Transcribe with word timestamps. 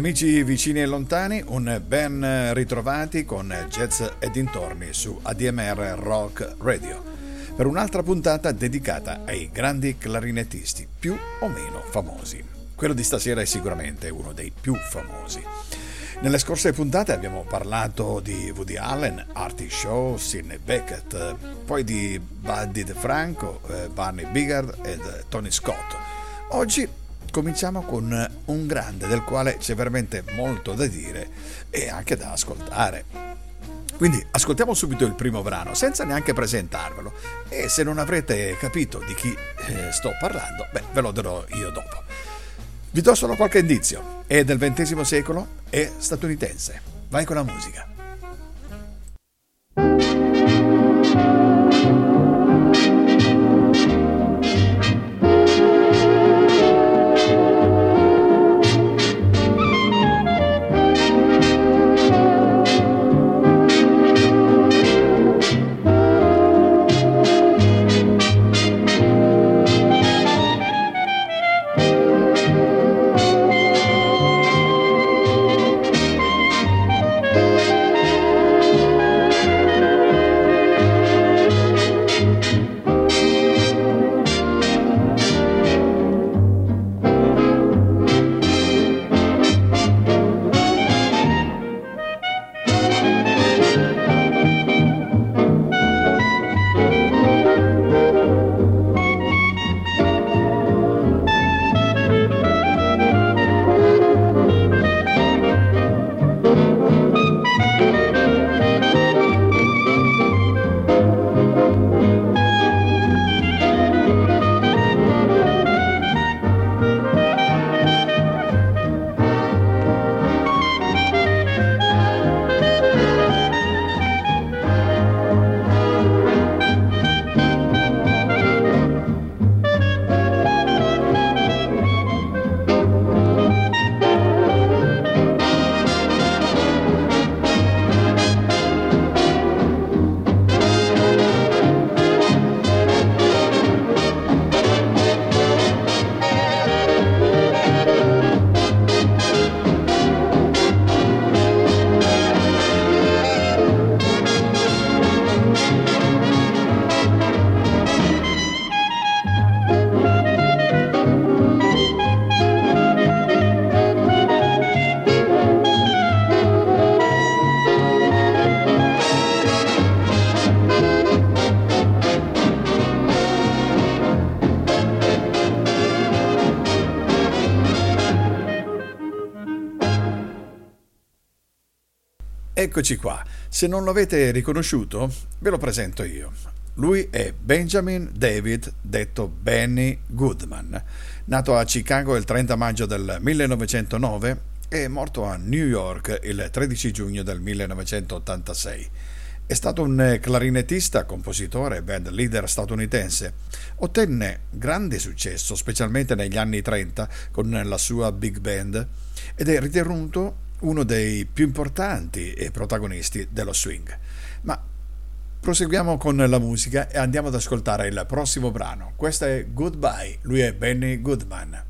Amici 0.00 0.42
vicini 0.42 0.80
e 0.80 0.86
lontani, 0.86 1.44
un 1.48 1.78
ben 1.86 2.54
ritrovati 2.54 3.26
con 3.26 3.54
Jazz 3.68 4.00
e 4.18 4.30
dintorni 4.30 4.94
su 4.94 5.18
ADMR 5.20 5.98
Rock 5.98 6.54
Radio 6.60 7.04
per 7.54 7.66
un'altra 7.66 8.02
puntata 8.02 8.50
dedicata 8.50 9.20
ai 9.26 9.50
grandi 9.52 9.98
clarinettisti 9.98 10.88
più 10.98 11.14
o 11.40 11.48
meno 11.48 11.82
famosi. 11.90 12.42
Quello 12.74 12.94
di 12.94 13.04
stasera 13.04 13.42
è 13.42 13.44
sicuramente 13.44 14.08
uno 14.08 14.32
dei 14.32 14.50
più 14.58 14.74
famosi. 14.74 15.42
Nelle 16.20 16.38
scorse 16.38 16.72
puntate 16.72 17.12
abbiamo 17.12 17.44
parlato 17.46 18.20
di 18.20 18.50
Woody 18.56 18.76
Allen, 18.76 19.22
Artie 19.34 19.68
Shaw, 19.68 20.16
Sidney 20.16 20.56
Beckett, 20.56 21.34
poi 21.66 21.84
di 21.84 22.18
Buddy 22.18 22.84
DeFranco, 22.84 23.60
eh, 23.68 23.88
Barney 23.88 24.24
Bigard 24.30 24.78
ed 24.82 25.26
Tony 25.28 25.50
Scott. 25.50 25.94
Oggi 26.52 26.88
cominciamo 27.30 27.82
con 27.82 28.30
un 28.46 28.66
grande 28.66 29.06
del 29.06 29.22
quale 29.22 29.56
c'è 29.58 29.74
veramente 29.74 30.24
molto 30.32 30.72
da 30.74 30.86
dire 30.86 31.28
e 31.70 31.88
anche 31.88 32.16
da 32.16 32.32
ascoltare. 32.32 33.04
Quindi 33.96 34.24
ascoltiamo 34.30 34.72
subito 34.72 35.04
il 35.04 35.14
primo 35.14 35.42
brano 35.42 35.74
senza 35.74 36.04
neanche 36.04 36.32
presentarvelo 36.32 37.12
e 37.48 37.68
se 37.68 37.82
non 37.82 37.98
avrete 37.98 38.56
capito 38.58 39.02
di 39.06 39.14
chi 39.14 39.28
eh, 39.28 39.92
sto 39.92 40.12
parlando, 40.18 40.66
beh, 40.72 40.84
ve 40.92 41.00
lo 41.00 41.12
dirò 41.12 41.44
io 41.54 41.70
dopo. 41.70 42.02
Vi 42.92 43.00
do 43.02 43.14
solo 43.14 43.36
qualche 43.36 43.58
indizio, 43.58 44.24
è 44.26 44.42
del 44.42 44.58
XX 44.58 45.00
secolo, 45.02 45.46
è 45.68 45.90
statunitense. 45.98 46.80
Vai 47.08 47.24
con 47.24 47.36
la 47.36 47.42
musica. 47.42 47.99
Eccoci 182.80 182.96
qua. 182.96 183.22
Se 183.46 183.66
non 183.66 183.84
lo 183.84 183.90
avete 183.90 184.30
riconosciuto, 184.30 185.12
ve 185.40 185.50
lo 185.50 185.58
presento 185.58 186.02
io. 186.02 186.32
Lui 186.76 187.08
è 187.10 187.34
Benjamin 187.38 188.10
David, 188.10 188.72
detto 188.80 189.28
Benny 189.28 189.98
Goodman. 190.06 190.82
Nato 191.26 191.58
a 191.58 191.64
Chicago 191.64 192.16
il 192.16 192.24
30 192.24 192.56
maggio 192.56 192.86
del 192.86 193.18
1909 193.20 194.40
e 194.70 194.88
morto 194.88 195.24
a 195.24 195.36
New 195.36 195.66
York 195.66 196.20
il 196.22 196.48
13 196.50 196.90
giugno 196.90 197.22
del 197.22 197.40
1986. 197.40 198.90
È 199.44 199.52
stato 199.52 199.82
un 199.82 200.18
clarinettista, 200.18 201.04
compositore 201.04 201.76
e 201.76 201.82
band 201.82 202.08
leader 202.08 202.48
statunitense. 202.48 203.34
Ottenne 203.80 204.44
grande 204.48 204.98
successo, 204.98 205.54
specialmente 205.54 206.14
negli 206.14 206.38
anni 206.38 206.62
30, 206.62 207.10
con 207.30 207.50
la 207.62 207.76
sua 207.76 208.10
big 208.10 208.38
band, 208.38 208.86
ed 209.34 209.50
è 209.50 209.60
ritenuto 209.60 210.48
uno 210.60 210.84
dei 210.84 211.24
più 211.26 211.44
importanti 211.44 212.32
e 212.32 212.50
protagonisti 212.50 213.28
dello 213.30 213.52
swing. 213.52 213.96
Ma 214.42 214.60
proseguiamo 215.40 215.96
con 215.96 216.16
la 216.16 216.38
musica 216.38 216.88
e 216.88 216.98
andiamo 216.98 217.28
ad 217.28 217.34
ascoltare 217.34 217.88
il 217.88 218.04
prossimo 218.06 218.50
brano. 218.50 218.92
Questo 218.96 219.24
è 219.24 219.46
Goodbye, 219.48 220.18
lui 220.22 220.40
è 220.40 220.52
Benny 220.52 221.00
Goodman. 221.00 221.64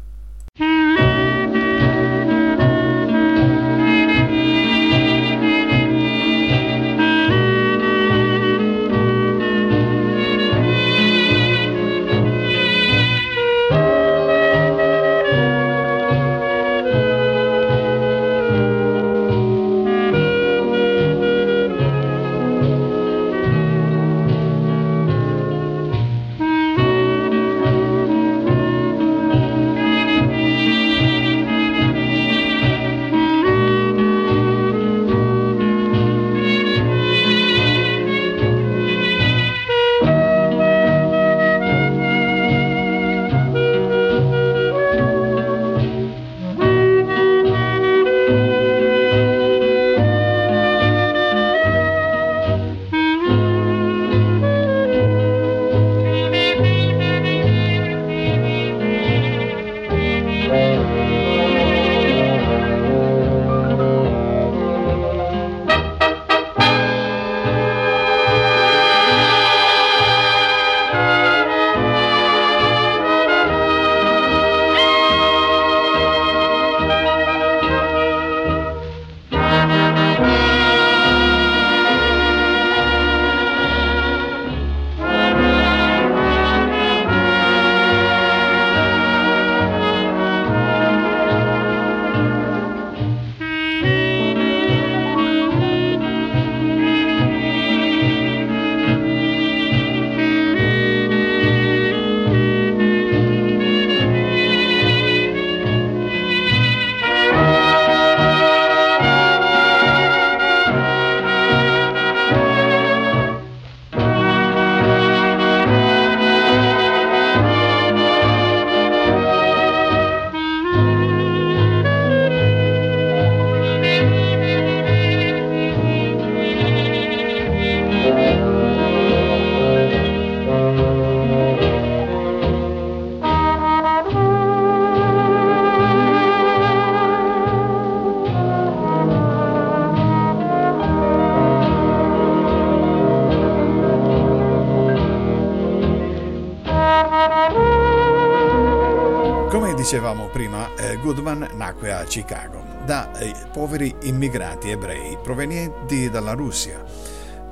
Chicago 152.11 152.65
da 152.85 153.17
eh, 153.21 153.33
poveri 153.53 153.95
immigrati 154.03 154.71
ebrei 154.71 155.17
provenienti 155.23 156.11
dalla 156.11 156.33
Russia. 156.33 156.83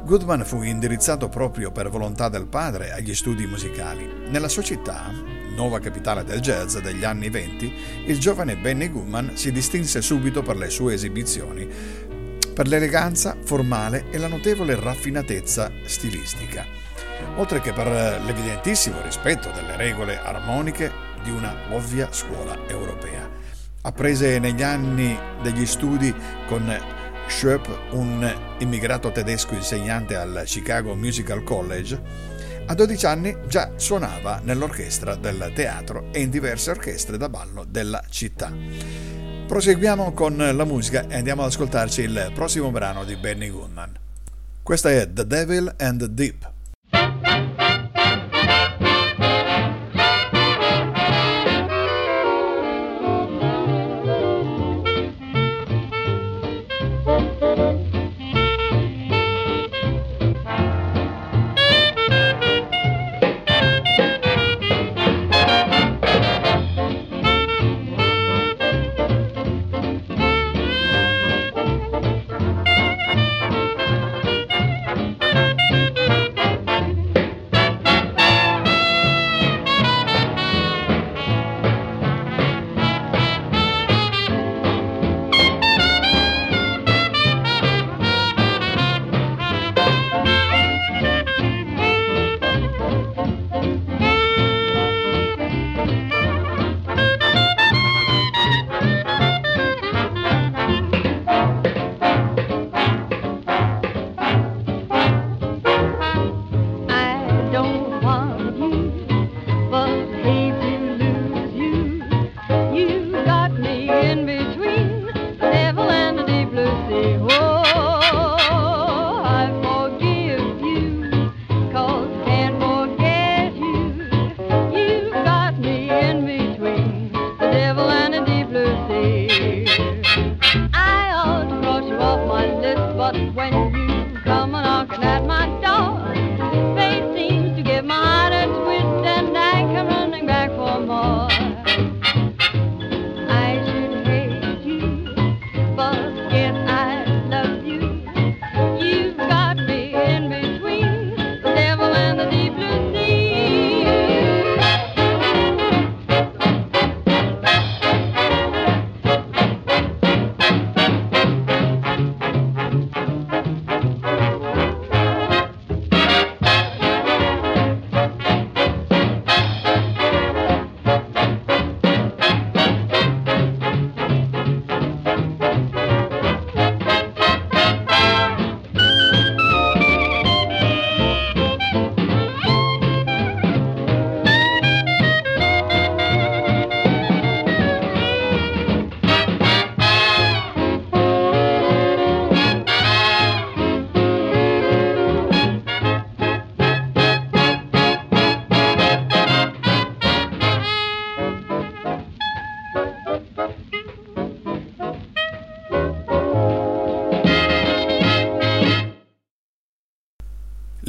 Goodman 0.03 0.45
fu 0.45 0.63
indirizzato 0.63 1.29
proprio 1.29 1.71
per 1.71 1.89
volontà 1.89 2.29
del 2.29 2.49
padre 2.49 2.91
agli 2.91 3.15
studi 3.15 3.47
musicali. 3.47 4.27
Nella 4.29 4.49
sua 4.49 4.63
città, 4.63 5.13
nuova 5.55 5.79
capitale 5.79 6.25
del 6.25 6.41
jazz 6.41 6.77
degli 6.79 7.05
anni 7.05 7.31
venti, 7.31 7.73
il 8.05 8.19
giovane 8.19 8.57
Benny 8.57 8.91
Goodman 8.91 9.37
si 9.37 9.53
distinse 9.53 10.03
subito 10.03 10.43
per 10.43 10.57
le 10.57 10.71
sue 10.71 10.95
esibizioni, 10.95 11.69
per 12.53 12.67
l'eleganza 12.67 13.37
formale 13.45 14.07
e 14.11 14.19
la 14.19 14.27
notevole 14.27 14.75
raffinatezza 14.75 15.71
stilistica, 15.85 16.67
oltre 17.37 17.61
che 17.61 17.73
per 17.73 17.87
l'evidentissimo 18.25 19.01
rispetto 19.03 19.53
delle 19.53 19.77
regole 19.77 20.19
armoniche 20.19 20.91
di 21.23 21.31
una 21.31 21.55
ovvia 21.71 22.09
scuola 22.11 22.59
europea. 22.67 23.38
Apprese 23.83 24.39
negli 24.39 24.63
anni 24.63 25.17
degli 25.41 25.65
studi 25.65 26.13
con 26.49 26.77
Schoep, 27.29 27.93
un 27.93 28.57
immigrato 28.59 29.13
tedesco 29.13 29.55
insegnante 29.55 30.17
al 30.17 30.43
Chicago 30.47 30.95
Musical 30.95 31.45
College, 31.45 32.01
a 32.67 32.75
12 32.75 33.07
anni 33.07 33.37
già 33.47 33.73
suonava 33.77 34.41
nell'orchestra 34.43 35.15
del 35.15 35.53
teatro 35.55 36.09
e 36.13 36.21
in 36.21 36.31
diverse 36.31 36.71
orchestre 36.71 37.17
da 37.17 37.29
ballo 37.29 37.65
della 37.69 38.03
città. 38.11 38.53
Proseguiamo 39.47 40.13
con 40.13 40.37
la 40.37 40.65
musica 40.65 41.07
e 41.07 41.17
andiamo 41.17 41.43
ad 41.43 41.49
ascoltarci 41.49 42.03
il 42.03 42.33
prossimo 42.35 42.71
brano 42.71 43.05
di 43.05 43.17
Benny 43.17 43.49
Goodman. 43.49 43.97
Questa 44.63 44.91
è 44.91 45.11
The 45.11 45.27
Devil 45.27 45.73
and 45.79 46.01
the 46.01 46.13
Deep. 46.13 46.58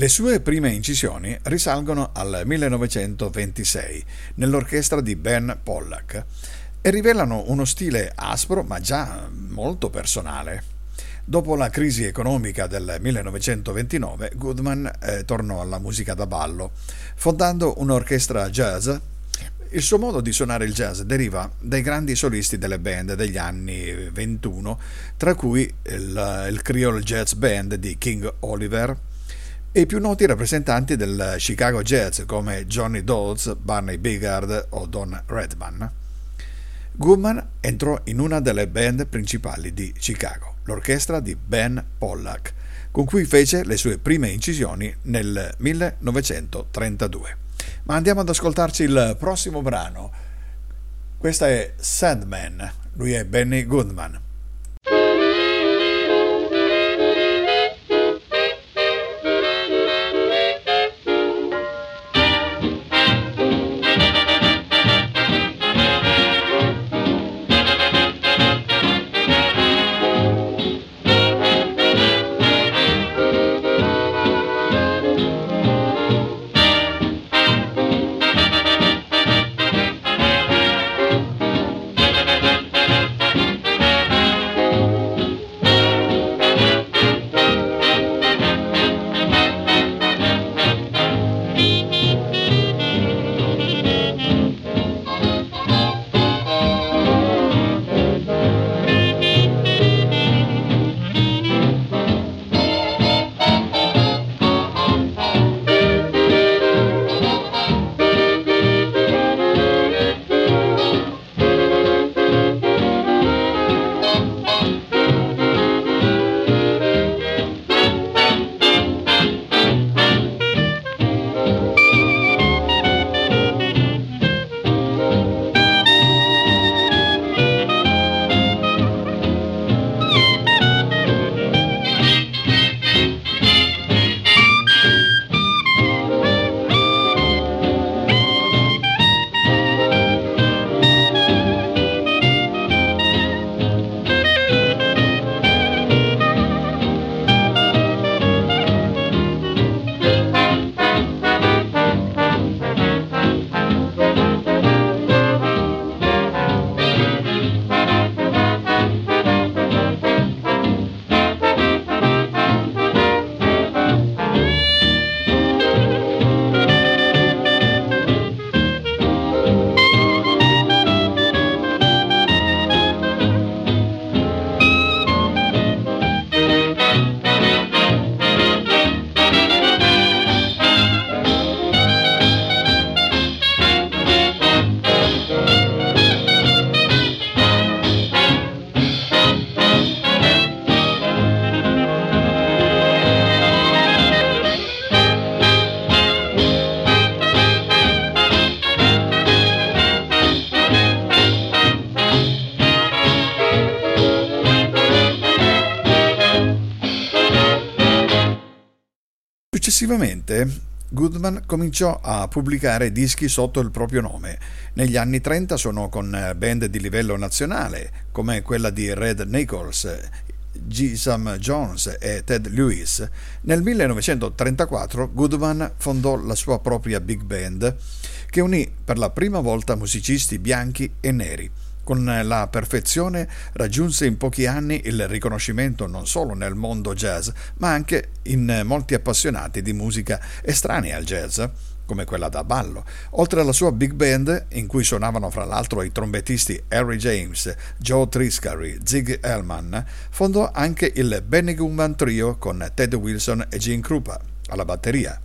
Sue 0.09 0.39
prime 0.39 0.71
incisioni 0.71 1.37
risalgono 1.43 2.09
al 2.13 2.41
1926 2.43 4.05
nell'orchestra 4.35 5.01
di 5.01 5.15
Ben 5.15 5.57
Pollack 5.61 6.25
e 6.81 6.89
rivelano 6.89 7.43
uno 7.47 7.63
stile 7.63 8.11
aspro 8.15 8.63
ma 8.63 8.79
già 8.79 9.29
molto 9.31 9.89
personale. 9.89 10.77
Dopo 11.23 11.55
la 11.55 11.69
crisi 11.69 12.05
economica 12.05 12.65
del 12.65 12.97
1929, 12.99 14.31
Goodman 14.35 14.91
eh, 14.99 15.25
tornò 15.25 15.61
alla 15.61 15.77
musica 15.77 16.15
da 16.15 16.25
ballo, 16.25 16.71
fondando 17.15 17.75
un'orchestra 17.77 18.49
jazz. 18.49 18.89
Il 19.71 19.83
suo 19.83 19.99
modo 19.99 20.21
di 20.21 20.31
suonare 20.31 20.65
il 20.65 20.73
jazz 20.73 21.01
deriva 21.01 21.47
dai 21.59 21.83
grandi 21.83 22.15
solisti 22.15 22.57
delle 22.57 22.79
band 22.79 23.13
degli 23.13 23.37
anni 23.37 24.09
21, 24.11 24.79
tra 25.17 25.35
cui 25.35 25.71
il, 25.83 26.47
il 26.49 26.61
Creole 26.63 27.01
Jazz 27.01 27.33
Band 27.33 27.75
di 27.75 27.95
King 27.99 28.33
Oliver, 28.39 28.97
e 29.71 29.81
i 29.81 29.85
più 29.85 29.99
noti 29.99 30.25
rappresentanti 30.25 30.95
del 30.95 31.35
Chicago 31.37 31.83
Jazz 31.83 32.21
come 32.25 32.65
Johnny 32.65 33.03
Dodds, 33.03 33.55
Barney 33.55 33.97
Bigard 33.97 34.67
o 34.69 34.87
Don 34.87 35.21
Redman. 35.27 35.91
Goodman 36.93 37.49
entrò 37.59 37.99
in 38.05 38.19
una 38.19 38.39
delle 38.39 38.67
band 38.67 39.05
principali 39.05 39.71
di 39.71 39.93
Chicago, 39.93 40.55
l'orchestra 40.63 41.19
di 41.19 41.35
Ben 41.35 41.83
Pollack, 41.99 42.53
con 42.89 43.05
cui 43.05 43.25
fece 43.25 43.63
le 43.63 43.77
sue 43.77 43.99
prime 43.99 44.29
incisioni 44.29 44.93
nel 45.03 45.53
1932. 45.57 47.37
Ma 47.83 47.93
andiamo 47.95 48.21
ad 48.21 48.29
ascoltarci 48.29 48.83
il 48.83 49.15
prossimo 49.19 49.61
brano. 49.61 50.11
Questa 51.15 51.47
è 51.47 51.73
Sandman, 51.75 52.71
lui 52.93 53.13
è 53.13 53.23
Benny 53.23 53.65
Goodman. 53.65 54.19
Cominciò 211.49 211.99
a 211.99 212.27
pubblicare 212.27 212.91
dischi 212.91 213.27
sotto 213.27 213.59
il 213.59 213.71
proprio 213.71 214.01
nome. 214.01 214.37
Negli 214.73 214.95
anni 214.97 215.19
30 215.19 215.57
suonò 215.57 215.89
con 215.89 216.35
band 216.37 216.65
di 216.65 216.79
livello 216.79 217.17
nazionale, 217.17 217.91
come 218.11 218.43
quella 218.43 218.69
di 218.69 218.93
Red 218.93 219.21
Nichols, 219.21 219.97
G. 220.51 220.93
Sam 220.93 221.37
Jones 221.37 221.97
e 221.99 222.23
Ted 222.23 222.47
Lewis. 222.49 223.03
Nel 223.41 223.63
1934 223.63 225.11
Goodman 225.11 225.71
fondò 225.75 226.15
la 226.17 226.35
sua 226.35 226.59
propria 226.59 226.99
big 226.99 227.23
band, 227.23 227.75
che 228.29 228.41
unì 228.41 228.71
per 228.85 228.99
la 228.99 229.09
prima 229.09 229.39
volta 229.39 229.73
musicisti 229.73 230.37
bianchi 230.37 230.93
e 230.99 231.11
neri. 231.11 231.49
Con 231.89 232.05
la 232.05 232.47
perfezione 232.47 233.27
raggiunse 233.53 234.05
in 234.05 234.15
pochi 234.15 234.45
anni 234.45 234.79
il 234.85 235.07
riconoscimento 235.07 235.87
non 235.87 236.05
solo 236.05 236.35
nel 236.35 236.53
mondo 236.53 236.93
jazz, 236.93 237.29
ma 237.55 237.71
anche 237.71 238.09
in 238.25 238.61
molti 238.63 238.93
appassionati 238.93 239.63
di 239.63 239.73
musica 239.73 240.21
estranea 240.43 240.97
al 240.97 241.03
jazz, 241.03 241.41
come 241.87 242.05
quella 242.05 242.29
da 242.29 242.43
ballo. 242.43 242.85
Oltre 243.13 243.41
alla 243.41 243.53
sua 243.53 243.71
big 243.71 243.93
band, 243.93 244.45
in 244.49 244.67
cui 244.67 244.83
suonavano 244.83 245.31
fra 245.31 245.45
l'altro 245.45 245.81
i 245.81 245.91
trombettisti 245.91 246.61
Harry 246.67 246.97
James, 246.97 247.55
Joe 247.79 248.07
Triscary, 248.07 248.77
Zig 248.83 249.17
Elman, 249.19 249.83
fondò 250.11 250.51
anche 250.53 250.91
il 250.93 251.23
Benny 251.25 251.55
Goodman 251.55 251.95
Trio 251.95 252.37
con 252.37 252.69
Ted 252.75 252.93
Wilson 252.93 253.47
e 253.49 253.57
Gene 253.57 253.81
Krupa 253.81 254.21
alla 254.49 254.63
batteria. 254.63 255.19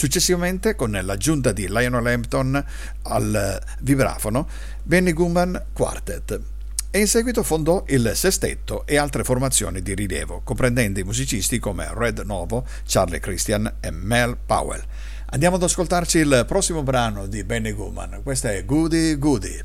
Successivamente, 0.00 0.76
con 0.76 0.92
l'aggiunta 0.92 1.52
di 1.52 1.68
Lionel 1.68 2.06
Hampton 2.06 2.64
al 3.02 3.62
vibrafono, 3.80 4.48
Benny 4.82 5.12
Goodman 5.12 5.62
Quartet 5.74 6.40
e 6.90 7.00
in 7.00 7.06
seguito 7.06 7.42
fondò 7.42 7.84
il 7.88 8.12
Sestetto 8.14 8.86
e 8.86 8.96
altre 8.96 9.24
formazioni 9.24 9.82
di 9.82 9.94
rilievo, 9.94 10.40
comprendendo 10.42 11.00
i 11.00 11.04
musicisti 11.04 11.58
come 11.58 11.86
Red 11.92 12.20
Novo, 12.20 12.64
Charlie 12.86 13.20
Christian 13.20 13.70
e 13.78 13.90
Mel 13.90 14.38
Powell. 14.46 14.82
Andiamo 15.32 15.56
ad 15.56 15.64
ascoltarci 15.64 16.16
il 16.16 16.44
prossimo 16.48 16.82
brano 16.82 17.26
di 17.26 17.44
Benny 17.44 17.72
Goodman, 17.72 18.20
questa 18.22 18.52
è 18.52 18.64
Goody 18.64 19.18
Goody. 19.18 19.62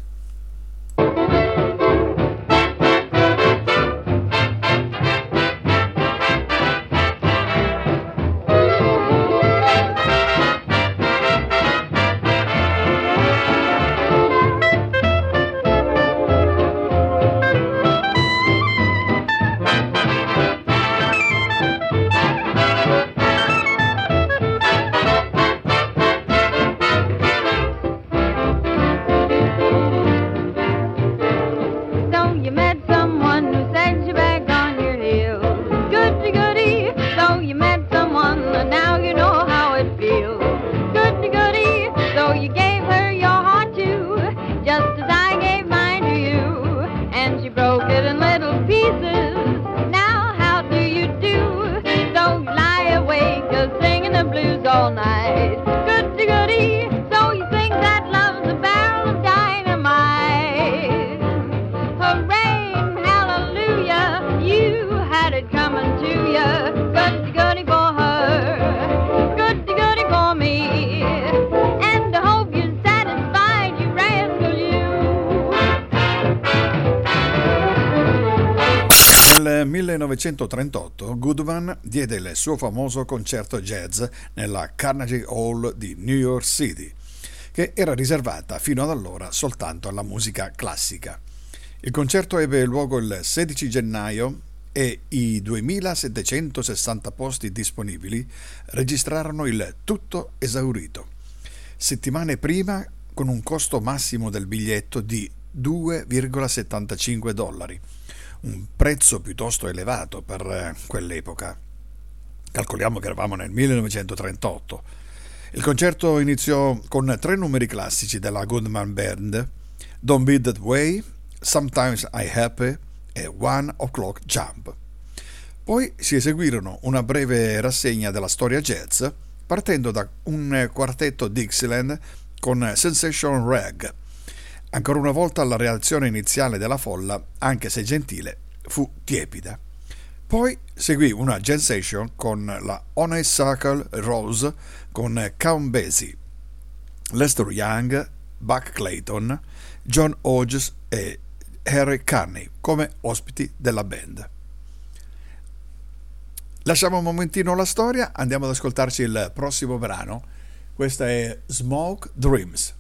1938 80.36 81.18
Goodman 81.18 81.77
diede 81.82 82.18
il 82.18 82.32
suo 82.34 82.58
famoso 82.58 83.06
concerto 83.06 83.62
jazz 83.62 84.04
nella 84.34 84.74
Carnegie 84.75 85.24
Hall 85.25 85.74
di 85.75 85.96
New 85.98 86.18
York 86.18 86.44
City, 86.44 86.92
che 87.51 87.72
era 87.74 87.94
riservata 87.94 88.60
fino 88.60 88.84
ad 88.84 88.89
allora 88.89 89.32
soltanto 89.32 89.88
alla 89.88 90.04
musica 90.04 90.51
classica. 90.54 91.20
Il 91.80 91.92
concerto 91.92 92.38
ebbe 92.38 92.65
luogo 92.65 92.98
il 92.98 93.20
16 93.22 93.70
gennaio 93.70 94.42
e 94.74 95.04
i 95.10 95.42
2760 95.42 97.12
posti 97.12 97.51
disponibili 97.54 98.30
registrarono 98.68 99.46
il 99.46 99.75
tutto 99.86 100.34
esaurito. 100.38 101.08
Settimane 101.77 102.36
prima 102.38 102.86
con 103.13 103.30
un 103.30 103.42
costo 103.42 103.80
massimo 103.80 104.30
del 104.30 104.48
biglietto 104.48 105.00
di 105.00 105.32
2,75 105.58 107.30
dollari 107.32 107.80
un 108.42 108.65
prezzo 108.75 109.22
piuttosto 109.22 109.68
elevato 109.68 110.22
per 110.22 110.42
eh, 110.42 110.75
quell'epoca. 110.88 111.58
Calcoliamo 112.52 113.00
che 113.00 113.06
eravamo 113.06 113.36
nel 113.36 113.50
1938. 113.52 114.84
Il 115.52 115.63
concerto 115.63 116.19
iniziò 116.19 116.78
con 116.88 117.17
tre 117.19 117.36
numeri 117.36 117.65
classici 117.65 118.19
della 118.19 118.45
Goodman 118.45 118.93
Band, 118.93 119.50
Don't 120.00 120.26
Be 120.26 120.39
That 120.39 120.60
Way, 120.60 121.04
Sometimes 121.39 122.08
I 122.13 122.30
Happy 122.34 122.78
e 123.13 123.28
One 123.38 123.74
O'Clock 123.78 124.26
Jump. 124.26 124.76
Poi 125.63 125.93
si 125.95 126.15
eseguirono 126.15 126.80
una 126.82 127.04
breve 127.04 127.60
rassegna 127.62 128.12
della 128.12 128.28
storia 128.28 128.62
jazz, 128.62 129.06
partendo 129.45 129.91
da 129.91 130.08
un 130.24 130.69
quartetto 130.71 131.28
Dixieland 131.28 131.98
con 132.39 132.74
Sensation 132.76 133.48
Rag, 133.48 133.93
Ancora 134.71 134.99
una 134.99 135.12
volta 135.12 135.43
la 135.43 135.56
reazione 135.56 136.08
iniziale 136.08 136.58
della 136.58 136.78
folla, 136.78 137.23
anche 137.39 137.69
se 137.69 137.84
gentile, 137.84 138.38
fu 138.63 138.89
tiepida. 139.04 139.58
Poi 140.28 140.58
seguì 140.73 141.12
una 141.12 141.39
jam 141.39 141.60
session 141.60 142.12
con 142.15 142.45
la 142.45 142.84
Honeysuckle 142.93 143.88
Rose 143.91 144.54
con 144.91 145.34
Count 145.38 145.69
Basie, 145.69 146.17
Lester 147.12 147.49
Young, 147.51 148.10
Buck 148.38 148.71
Clayton, 148.71 149.39
John 149.84 150.15
Hodges 150.21 150.73
e 150.89 151.19
Harry 151.63 152.04
Carney 152.04 152.49
come 152.60 152.89
ospiti 153.01 153.51
della 153.56 153.84
band. 153.84 154.30
Lasciamo 156.63 156.97
un 156.97 157.04
momentino 157.04 157.56
la 157.56 157.65
storia, 157.65 158.12
andiamo 158.12 158.45
ad 158.45 158.51
ascoltarci 158.51 159.04
il 159.04 159.32
prossimo 159.34 159.78
brano. 159.78 160.23
Questa 160.73 161.08
è 161.08 161.39
Smoke 161.45 162.10
Dreams. 162.13 162.73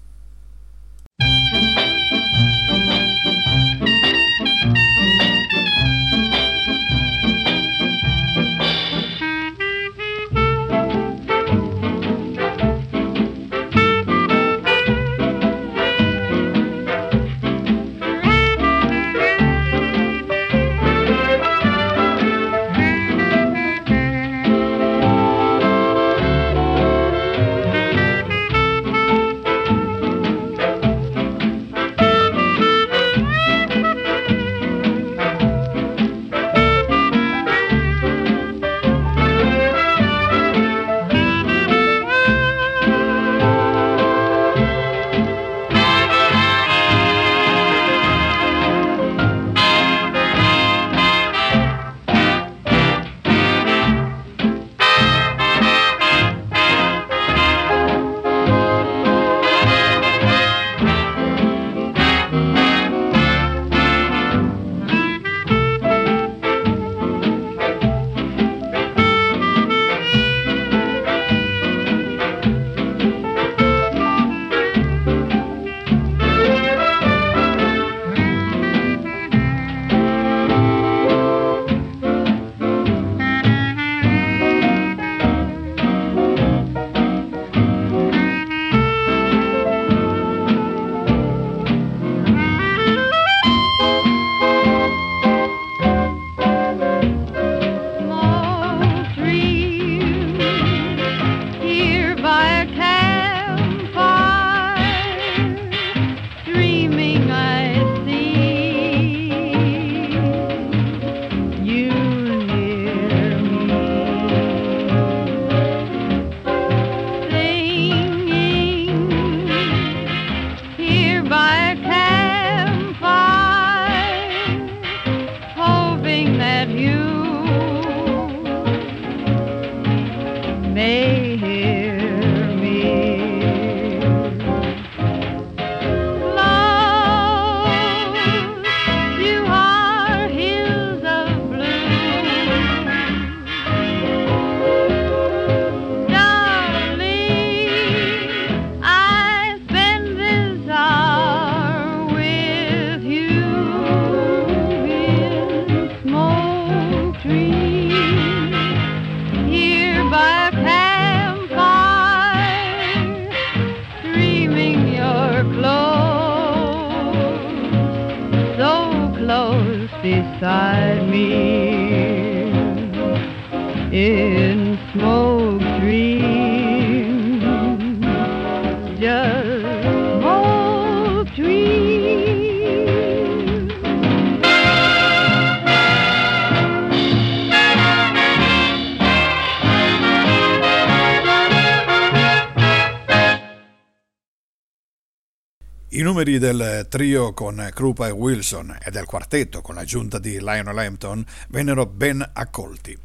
Numeri 196.25 196.39
del 196.39 196.87
trio 196.89 197.33
con 197.33 197.69
Krupa 197.71 198.07
e 198.07 198.11
Wilson 198.11 198.75
e 198.83 198.89
del 198.89 199.05
quartetto 199.05 199.61
con 199.61 199.75
l'aggiunta 199.75 200.17
di 200.17 200.39
Lionel 200.39 200.75
Hampton 200.75 201.23
vennero 201.49 201.85
ben 201.85 202.27
accolti. 202.33 202.97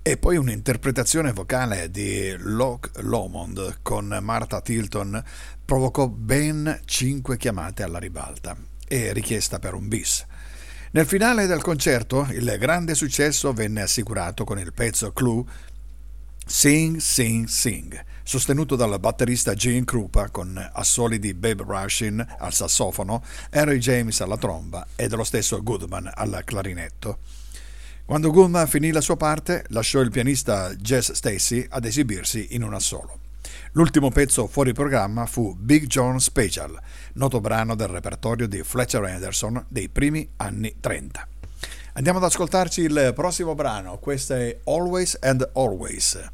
E 0.00 0.16
poi 0.16 0.38
un'interpretazione 0.38 1.32
vocale 1.32 1.90
di 1.90 2.34
Locke 2.38 3.02
Lomond 3.02 3.80
con 3.82 4.18
Martha 4.22 4.62
Tilton 4.62 5.22
provocò 5.62 6.08
ben 6.08 6.80
cinque 6.86 7.36
chiamate 7.36 7.82
alla 7.82 7.98
ribalta 7.98 8.56
e 8.88 9.12
richiesta 9.12 9.58
per 9.58 9.74
un 9.74 9.86
bis. 9.86 10.24
Nel 10.92 11.04
finale 11.04 11.44
del 11.46 11.60
concerto 11.60 12.26
il 12.30 12.56
grande 12.58 12.94
successo 12.94 13.52
venne 13.52 13.82
assicurato 13.82 14.44
con 14.44 14.58
il 14.58 14.72
pezzo 14.72 15.12
Clue 15.12 15.44
Sing, 16.46 16.96
Sing, 16.96 17.46
Sing 17.46 18.04
sostenuto 18.24 18.74
dal 18.74 18.98
batterista 18.98 19.54
Gene 19.54 19.84
Krupa 19.84 20.30
con 20.30 20.70
assoli 20.72 21.18
di 21.18 21.34
Babe 21.34 21.62
Rushin 21.62 22.26
al 22.38 22.52
sassofono, 22.52 23.22
Henry 23.50 23.78
James 23.78 24.20
alla 24.20 24.38
tromba 24.38 24.86
e 24.96 25.06
dello 25.06 25.24
stesso 25.24 25.62
Goodman 25.62 26.10
al 26.12 26.42
clarinetto. 26.44 27.18
Quando 28.04 28.30
Goodman 28.30 28.66
finì 28.66 28.90
la 28.90 29.00
sua 29.00 29.16
parte, 29.16 29.64
lasciò 29.68 30.00
il 30.00 30.10
pianista 30.10 30.74
Jess 30.74 31.12
Stacy 31.12 31.66
ad 31.68 31.84
esibirsi 31.84 32.48
in 32.50 32.62
un 32.62 32.74
assolo. 32.74 33.20
L'ultimo 33.72 34.10
pezzo 34.10 34.46
fuori 34.46 34.72
programma 34.72 35.26
fu 35.26 35.54
Big 35.54 35.86
John 35.86 36.18
Special, 36.18 36.78
noto 37.14 37.40
brano 37.40 37.74
del 37.74 37.88
repertorio 37.88 38.48
di 38.48 38.62
Fletcher 38.62 39.04
Anderson 39.04 39.64
dei 39.68 39.88
primi 39.88 40.28
anni 40.36 40.74
30. 40.80 41.28
Andiamo 41.94 42.18
ad 42.18 42.24
ascoltarci 42.24 42.80
il 42.80 43.12
prossimo 43.14 43.54
brano, 43.54 43.98
questo 43.98 44.34
è 44.34 44.58
Always 44.64 45.16
and 45.20 45.48
Always. 45.54 46.32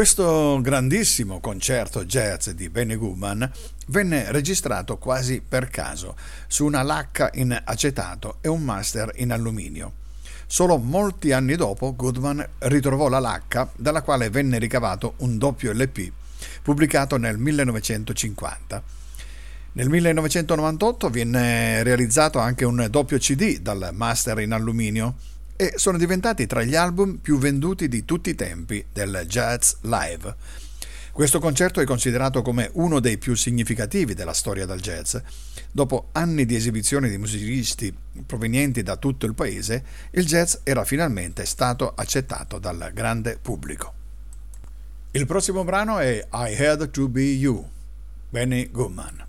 Questo 0.00 0.60
grandissimo 0.62 1.40
concerto 1.40 2.06
jazz 2.06 2.48
di 2.48 2.70
Benny 2.70 2.96
Goodman 2.96 3.52
venne 3.88 4.32
registrato 4.32 4.96
quasi 4.96 5.42
per 5.46 5.68
caso 5.68 6.16
su 6.46 6.64
una 6.64 6.80
lacca 6.80 7.28
in 7.34 7.54
acetato 7.62 8.38
e 8.40 8.48
un 8.48 8.62
master 8.62 9.12
in 9.16 9.30
alluminio. 9.30 9.92
Solo 10.46 10.78
molti 10.78 11.32
anni 11.32 11.54
dopo 11.54 11.94
Goodman 11.94 12.42
ritrovò 12.60 13.10
la 13.10 13.18
lacca 13.18 13.70
dalla 13.76 14.00
quale 14.00 14.30
venne 14.30 14.58
ricavato 14.58 15.16
un 15.18 15.36
doppio 15.36 15.70
LP 15.70 16.10
pubblicato 16.62 17.18
nel 17.18 17.36
1950. 17.36 18.82
Nel 19.72 19.88
1998 19.90 21.10
viene 21.10 21.82
realizzato 21.82 22.38
anche 22.38 22.64
un 22.64 22.86
doppio 22.88 23.18
CD 23.18 23.58
dal 23.58 23.90
master 23.92 24.38
in 24.38 24.52
alluminio 24.52 25.16
e 25.60 25.74
sono 25.76 25.98
diventati 25.98 26.46
tra 26.46 26.62
gli 26.62 26.74
album 26.74 27.16
più 27.16 27.36
venduti 27.36 27.86
di 27.86 28.06
tutti 28.06 28.30
i 28.30 28.34
tempi 28.34 28.82
del 28.90 29.24
Jazz 29.26 29.74
Live. 29.82 30.34
Questo 31.12 31.38
concerto 31.38 31.82
è 31.82 31.84
considerato 31.84 32.40
come 32.40 32.70
uno 32.72 32.98
dei 32.98 33.18
più 33.18 33.34
significativi 33.34 34.14
della 34.14 34.32
storia 34.32 34.64
del 34.64 34.80
jazz. 34.80 35.16
Dopo 35.70 36.08
anni 36.12 36.46
di 36.46 36.54
esibizioni 36.54 37.10
di 37.10 37.18
musicisti 37.18 37.94
provenienti 38.24 38.82
da 38.82 38.96
tutto 38.96 39.26
il 39.26 39.34
paese, 39.34 39.84
il 40.12 40.24
jazz 40.24 40.54
era 40.62 40.82
finalmente 40.84 41.44
stato 41.44 41.92
accettato 41.94 42.58
dal 42.58 42.90
grande 42.94 43.36
pubblico. 43.36 43.92
Il 45.10 45.26
prossimo 45.26 45.62
brano 45.62 45.98
è 45.98 46.26
I 46.32 46.56
Had 46.56 46.88
to 46.88 47.06
Be 47.06 47.32
You, 47.32 47.68
Benny 48.30 48.70
Goodman. 48.70 49.26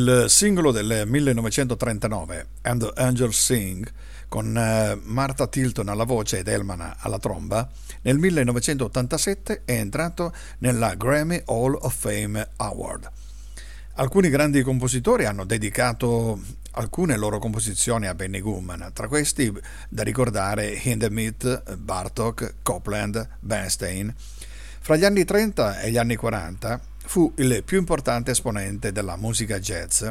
Il 0.00 0.24
singolo 0.28 0.72
del 0.72 1.02
1939, 1.06 2.46
And 2.62 2.80
the 2.80 3.02
Angels 3.02 3.38
Sing, 3.38 3.86
con 4.28 4.56
eh, 4.56 4.98
Martha 5.02 5.46
Tilton 5.46 5.90
alla 5.90 6.04
voce 6.04 6.38
ed 6.38 6.48
Elman 6.48 6.94
alla 7.00 7.18
tromba, 7.18 7.68
nel 8.00 8.16
1987 8.16 9.60
è 9.66 9.72
entrato 9.72 10.32
nella 10.60 10.94
Grammy 10.94 11.42
Hall 11.44 11.76
of 11.78 11.94
Fame 11.94 12.48
Award. 12.56 13.10
Alcuni 13.96 14.30
grandi 14.30 14.62
compositori 14.62 15.26
hanno 15.26 15.44
dedicato 15.44 16.40
alcune 16.70 17.18
loro 17.18 17.38
composizioni 17.38 18.06
a 18.06 18.14
Benny 18.14 18.40
Goodman, 18.40 18.92
tra 18.94 19.06
questi 19.06 19.52
da 19.90 20.02
ricordare 20.02 20.80
Hindemith, 20.82 21.74
Bartok, 21.74 22.54
Copland, 22.62 23.36
Bernstein. 23.40 24.14
Fra 24.80 24.96
gli 24.96 25.04
anni 25.04 25.26
30 25.26 25.80
e 25.80 25.90
gli 25.90 25.98
anni 25.98 26.16
40 26.16 26.88
fu 27.10 27.32
il 27.38 27.64
più 27.64 27.76
importante 27.76 28.30
esponente 28.30 28.92
della 28.92 29.16
musica 29.16 29.58
jazz, 29.58 30.06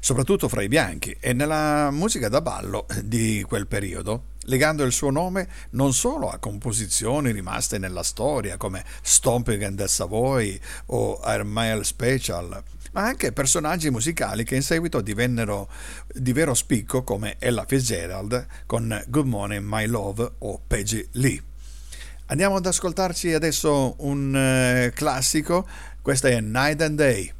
soprattutto 0.00 0.48
fra 0.48 0.60
i 0.60 0.66
bianchi 0.66 1.16
e 1.20 1.32
nella 1.34 1.92
musica 1.92 2.28
da 2.28 2.40
ballo 2.40 2.84
di 3.04 3.44
quel 3.46 3.68
periodo, 3.68 4.24
legando 4.46 4.82
il 4.82 4.90
suo 4.90 5.10
nome 5.10 5.48
non 5.70 5.92
solo 5.92 6.30
a 6.30 6.38
composizioni 6.38 7.30
rimaste 7.30 7.78
nella 7.78 8.02
storia 8.02 8.56
come 8.56 8.84
Stomping 9.02 9.62
and 9.62 9.76
the 9.76 9.86
Savoy 9.86 10.58
o 10.86 11.20
Air 11.20 11.44
Mail 11.44 11.84
Special, 11.84 12.60
ma 12.90 13.02
anche 13.04 13.30
personaggi 13.30 13.88
musicali 13.88 14.42
che 14.42 14.56
in 14.56 14.62
seguito 14.62 15.00
divennero 15.00 15.70
di 16.08 16.32
vero 16.32 16.54
spicco 16.54 17.04
come 17.04 17.36
Ella 17.38 17.64
Fitzgerald 17.68 18.46
con 18.66 19.00
Good 19.06 19.26
Morning 19.26 19.64
My 19.64 19.86
Love 19.86 20.28
o 20.38 20.60
Peggy 20.66 21.06
Lee. 21.12 21.51
Andiamo 22.26 22.56
ad 22.56 22.66
ascoltarci 22.66 23.32
adesso 23.32 23.94
un 23.98 24.34
eh, 24.34 24.92
classico, 24.94 25.66
questa 26.00 26.28
è 26.28 26.40
Night 26.40 26.80
and 26.80 26.96
Day. 26.96 27.32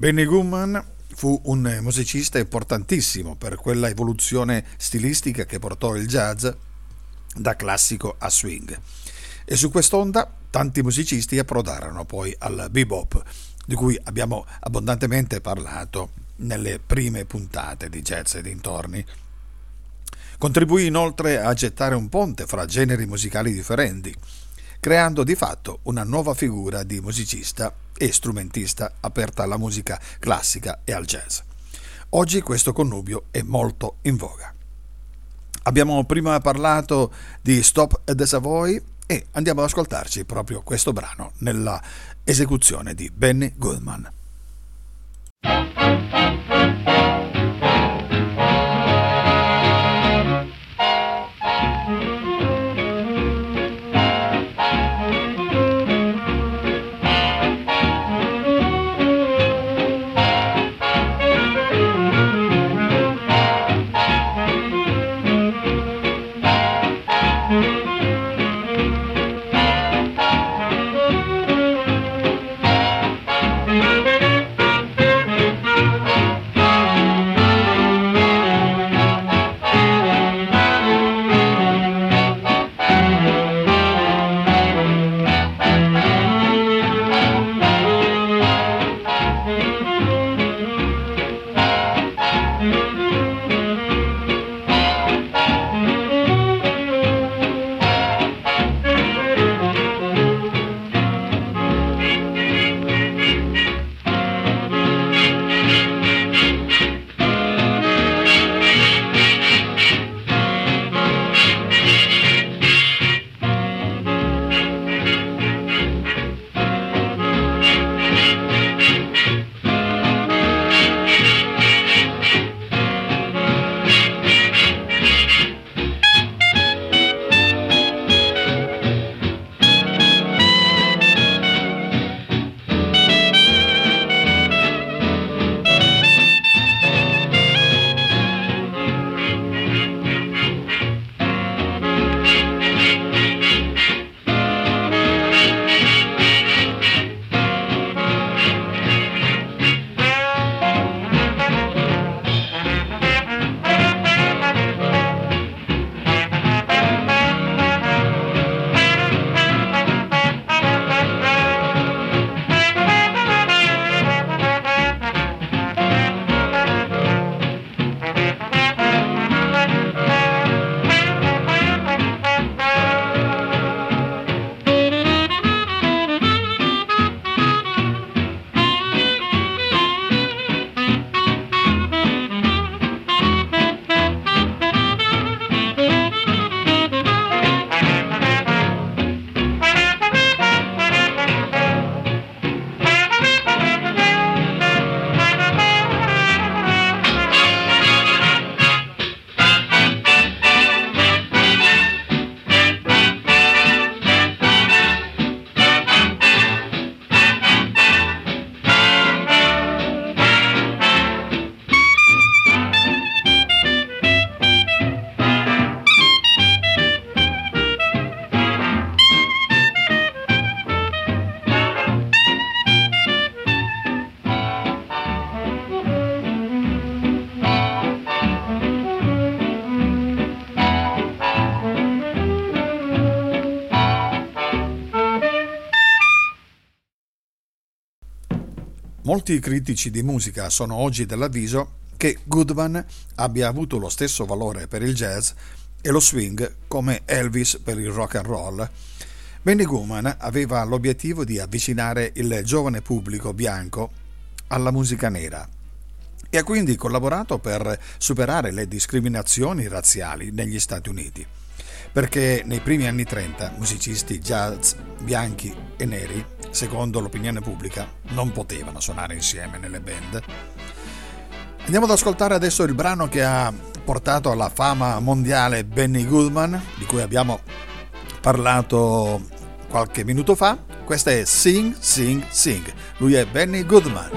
Benny 0.00 0.24
Goodman 0.24 0.82
fu 1.14 1.38
un 1.44 1.78
musicista 1.82 2.38
importantissimo 2.38 3.36
per 3.36 3.56
quella 3.56 3.90
evoluzione 3.90 4.64
stilistica 4.78 5.44
che 5.44 5.58
portò 5.58 5.94
il 5.94 6.08
jazz 6.08 6.48
da 7.36 7.54
classico 7.54 8.14
a 8.16 8.30
swing. 8.30 8.80
E 9.44 9.56
su 9.56 9.70
quest'onda 9.70 10.32
tanti 10.48 10.80
musicisti 10.80 11.38
approdarono 11.38 12.06
poi 12.06 12.34
al 12.38 12.68
bebop, 12.70 13.22
di 13.66 13.74
cui 13.74 14.00
abbiamo 14.04 14.46
abbondantemente 14.60 15.42
parlato 15.42 16.12
nelle 16.36 16.78
prime 16.78 17.26
puntate 17.26 17.90
di 17.90 18.00
Jazz 18.00 18.36
e 18.36 18.42
dintorni. 18.42 19.04
Contribuì 20.38 20.86
inoltre 20.86 21.42
a 21.42 21.52
gettare 21.52 21.94
un 21.94 22.08
ponte 22.08 22.46
fra 22.46 22.64
generi 22.64 23.04
musicali 23.04 23.52
differenti, 23.52 24.16
creando 24.80 25.22
di 25.22 25.34
fatto 25.34 25.80
una 25.82 26.02
nuova 26.02 26.32
figura 26.32 26.82
di 26.82 27.00
musicista 27.00 27.72
e 27.96 28.10
strumentista 28.12 28.94
aperta 29.00 29.42
alla 29.42 29.58
musica 29.58 30.00
classica 30.18 30.80
e 30.84 30.92
al 30.92 31.04
jazz. 31.04 31.40
Oggi 32.10 32.40
questo 32.40 32.72
connubio 32.72 33.24
è 33.30 33.42
molto 33.42 33.98
in 34.02 34.16
voga. 34.16 34.52
Abbiamo 35.64 36.02
prima 36.04 36.40
parlato 36.40 37.12
di 37.42 37.62
Stop 37.62 38.00
at 38.06 38.16
the 38.16 38.26
Savoy 38.26 38.82
e 39.06 39.26
andiamo 39.32 39.60
ad 39.60 39.66
ascoltarci 39.66 40.24
proprio 40.24 40.62
questo 40.62 40.92
brano 40.92 41.32
nella 41.38 41.80
esecuzione 42.24 42.94
di 42.94 43.10
Benny 43.12 43.52
Goodman. 43.56 44.10
Molti 239.10 239.40
critici 239.40 239.90
di 239.90 240.04
musica 240.04 240.48
sono 240.50 240.76
oggi 240.76 241.04
dell'avviso 241.04 241.78
che 241.96 242.18
Goodman 242.22 242.86
abbia 243.16 243.48
avuto 243.48 243.76
lo 243.76 243.88
stesso 243.88 244.24
valore 244.24 244.68
per 244.68 244.82
il 244.82 244.94
jazz 244.94 245.32
e 245.80 245.90
lo 245.90 245.98
swing 245.98 246.54
come 246.68 247.00
Elvis 247.06 247.58
per 247.60 247.76
il 247.80 247.90
rock 247.90 248.14
and 248.14 248.26
roll. 248.26 248.70
Benny 249.42 249.64
Goodman 249.64 250.14
aveva 250.16 250.62
l'obiettivo 250.62 251.24
di 251.24 251.40
avvicinare 251.40 252.12
il 252.14 252.42
giovane 252.44 252.82
pubblico 252.82 253.34
bianco 253.34 253.90
alla 254.46 254.70
musica 254.70 255.08
nera 255.08 255.44
e 256.30 256.38
ha 256.38 256.44
quindi 256.44 256.76
collaborato 256.76 257.40
per 257.40 257.80
superare 257.98 258.52
le 258.52 258.68
discriminazioni 258.68 259.66
razziali 259.66 260.30
negli 260.30 260.60
Stati 260.60 260.88
Uniti 260.88 261.26
perché 261.92 262.42
nei 262.44 262.60
primi 262.60 262.86
anni 262.86 263.04
30 263.04 263.54
musicisti 263.56 264.18
jazz 264.18 264.74
bianchi 265.02 265.54
e 265.76 265.84
neri, 265.84 266.24
secondo 266.50 267.00
l'opinione 267.00 267.40
pubblica, 267.40 267.88
non 268.08 268.32
potevano 268.32 268.80
suonare 268.80 269.14
insieme 269.14 269.58
nelle 269.58 269.80
band. 269.80 270.22
Andiamo 271.64 271.84
ad 271.84 271.92
ascoltare 271.92 272.34
adesso 272.34 272.62
il 272.62 272.74
brano 272.74 273.08
che 273.08 273.22
ha 273.22 273.52
portato 273.84 274.30
alla 274.30 274.48
fama 274.48 274.98
mondiale 275.00 275.64
Benny 275.64 276.06
Goodman, 276.06 276.60
di 276.76 276.84
cui 276.84 277.00
abbiamo 277.00 277.40
parlato 278.20 279.22
qualche 279.68 280.04
minuto 280.04 280.34
fa. 280.34 280.58
Questa 280.84 281.10
è 281.10 281.24
Sing, 281.24 281.76
Sing, 281.78 282.24
Sing. 282.28 282.72
Lui 282.98 283.14
è 283.14 283.24
Benny 283.26 283.64
Goodman. 283.64 284.10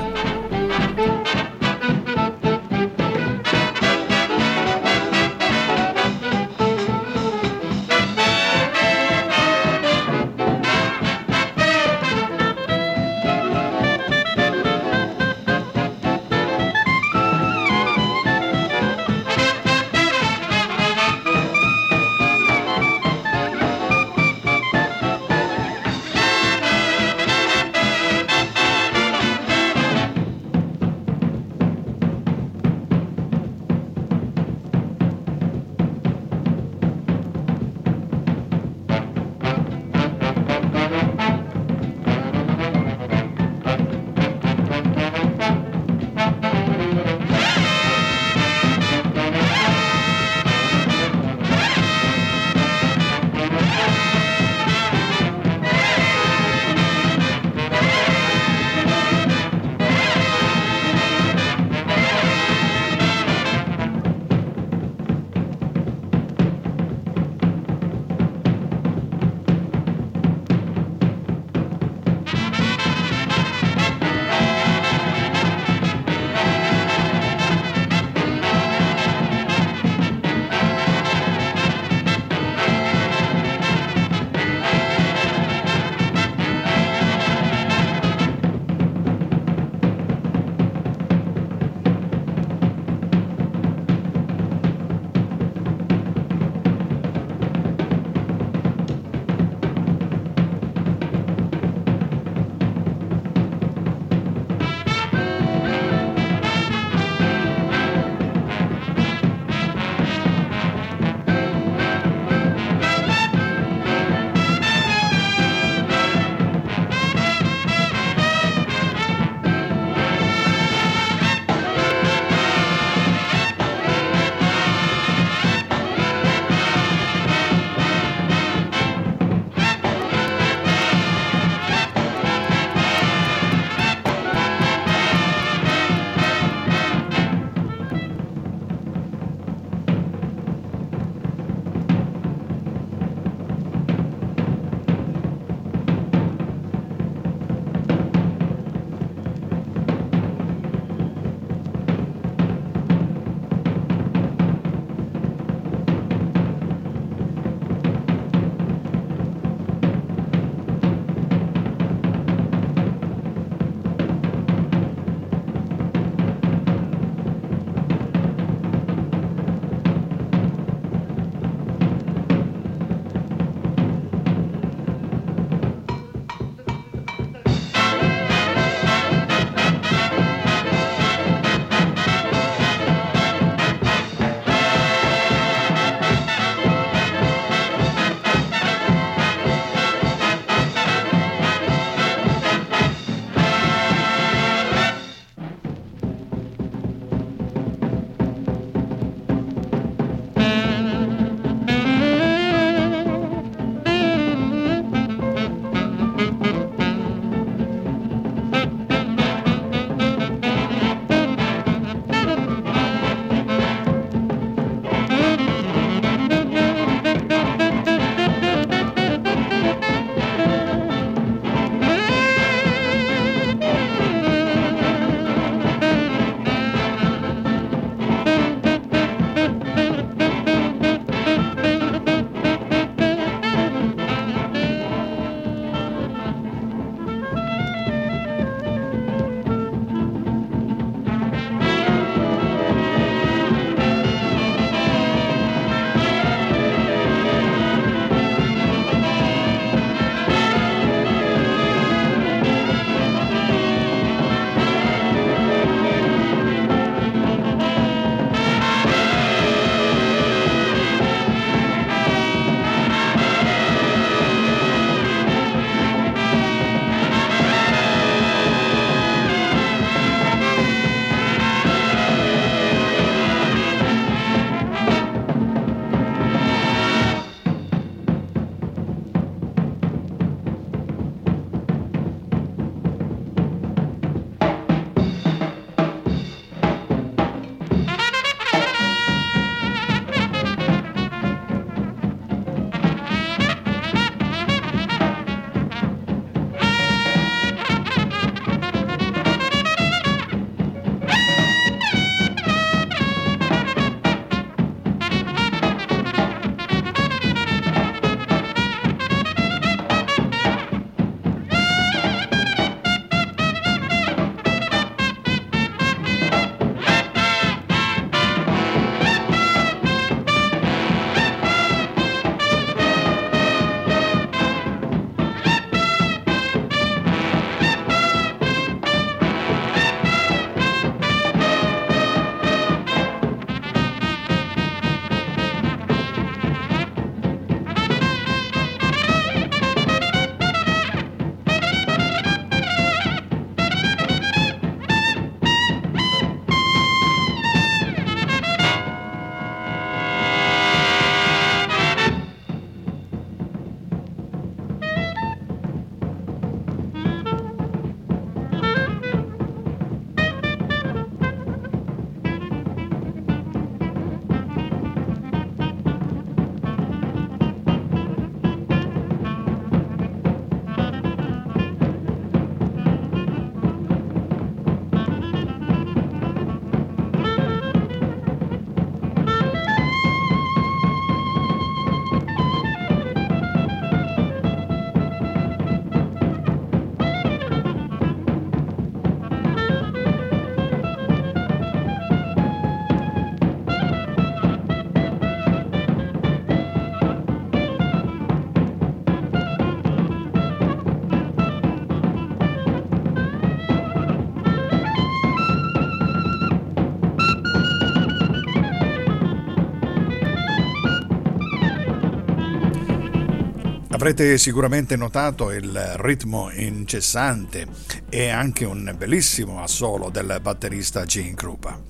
Avrete 414.04 414.38
sicuramente 414.38 414.98
notato 414.98 415.50
il 415.52 415.72
ritmo 415.96 416.52
incessante 416.52 417.66
e 418.10 418.28
anche 418.28 418.66
un 418.66 418.94
bellissimo 418.98 419.64
assolo 419.64 420.10
del 420.10 420.40
batterista 420.42 421.06
Gene 421.06 421.36
Krupa. 421.36 421.82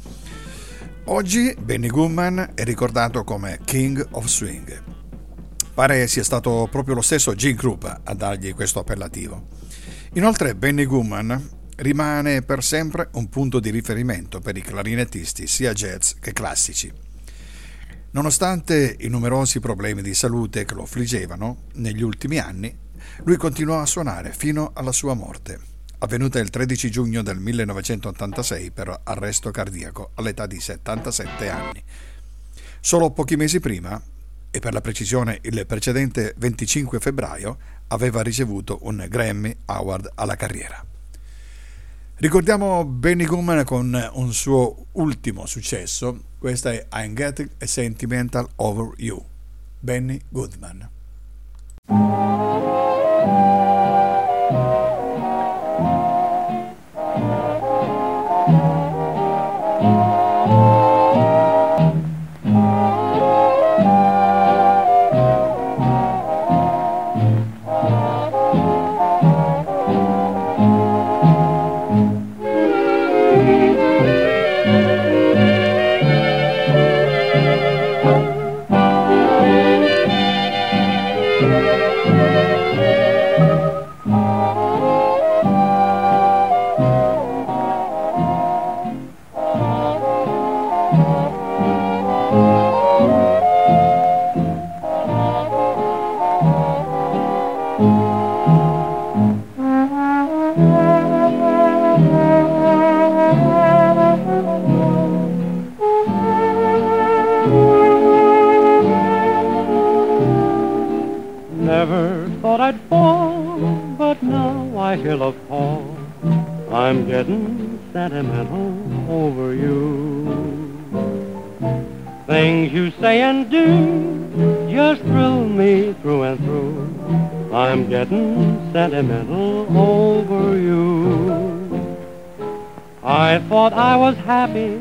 Oggi 1.06 1.56
Benny 1.60 1.88
Goodman 1.88 2.52
è 2.54 2.64
ricordato 2.66 3.24
come 3.24 3.62
King 3.66 4.10
of 4.12 4.28
Swing. 4.28 4.84
Pare 5.74 6.06
sia 6.06 6.24
stato 6.24 6.68
proprio 6.70 6.94
lo 6.94 7.02
stesso 7.02 7.34
Gene 7.34 7.58
Krupa 7.58 8.02
a 8.04 8.14
dargli 8.14 8.54
questo 8.54 8.78
appellativo. 8.78 9.48
Inoltre 10.14 10.54
Benny 10.54 10.86
Goodman 10.86 11.50
rimane 11.78 12.44
per 12.44 12.64
sempre 12.64 13.10
un 13.14 13.28
punto 13.28 13.60
di 13.60 13.72
riferimento 13.72 14.40
per 14.40 14.56
i 14.56 14.62
clarinettisti 14.62 15.48
sia 15.48 15.74
jazz 15.74 16.12
che 16.20 16.32
classici. 16.32 17.03
Nonostante 18.14 18.96
i 19.00 19.08
numerosi 19.08 19.60
problemi 19.60 20.04
di 20.04 20.14
salute 20.14 20.66
che 20.66 20.76
lo 20.76 20.84
affliggevano 20.84 21.64
negli 21.74 22.04
ultimi 22.04 22.38
anni, 22.38 22.72
lui 23.24 23.38
continuò 23.38 23.80
a 23.80 23.88
suonare 23.88 24.34
fino 24.34 24.70
alla 24.76 24.92
sua 24.92 25.16
morte, 25.16 25.60
avvenuta 25.98 26.38
il 26.38 26.52
13 26.52 26.92
giugno 26.92 27.24
del 27.24 27.40
1986 27.40 28.70
per 28.70 29.02
arresto 29.04 29.50
cardiaco 29.50 30.12
all'età 30.14 30.46
di 30.46 30.60
77 30.60 31.50
anni. 31.50 31.84
Solo 32.80 33.10
pochi 33.10 33.36
mesi 33.36 33.60
prima, 33.60 34.00
e 34.52 34.60
per 34.60 34.74
la 34.74 34.82
precisione 34.82 35.40
il 35.42 35.66
precedente 35.66 36.36
25 36.38 37.00
febbraio, 37.00 37.58
aveva 37.88 38.22
ricevuto 38.22 38.78
un 38.84 39.04
Grammy 39.10 39.58
Award 39.66 40.12
alla 40.14 40.36
carriera. 40.36 40.86
Ricordiamo 42.24 42.86
Benny 42.86 43.26
Goodman 43.26 43.66
con 43.66 44.10
un 44.14 44.32
suo 44.32 44.86
ultimo 44.94 45.46
successo, 45.46 46.24
questa 46.40 46.72
è 46.72 46.88
I'm 46.94 47.14
Getting 47.14 47.50
a 47.60 47.66
Sentimental 47.66 48.48
Over 48.56 48.92
You, 48.96 49.22
Benny 49.78 50.22
Goodman. 50.30 50.90
I 133.04 133.40
thought 133.50 133.74
I 133.74 133.96
was 133.98 134.16
happy, 134.18 134.80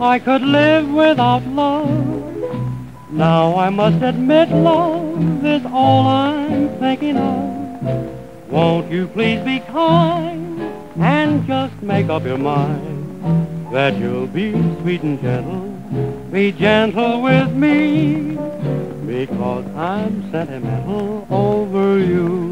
I 0.00 0.18
could 0.18 0.40
live 0.40 0.88
without 0.88 1.46
love. 1.46 3.10
Now 3.10 3.58
I 3.58 3.68
must 3.68 4.02
admit 4.02 4.48
love 4.48 5.44
is 5.44 5.62
all 5.66 6.06
I'm 6.06 6.70
thinking 6.78 7.18
of. 7.18 8.50
Won't 8.50 8.90
you 8.90 9.06
please 9.08 9.40
be 9.44 9.60
kind 9.60 10.58
and 10.98 11.46
just 11.46 11.82
make 11.82 12.08
up 12.08 12.24
your 12.24 12.38
mind 12.38 13.72
that 13.74 13.94
you'll 13.98 14.26
be 14.26 14.52
sweet 14.80 15.02
and 15.02 15.20
gentle. 15.20 15.68
Be 16.32 16.50
gentle 16.50 17.20
with 17.20 17.52
me 17.52 18.38
because 19.06 19.66
I'm 19.76 20.30
sentimental 20.30 21.26
over 21.30 21.98
you. 21.98 22.49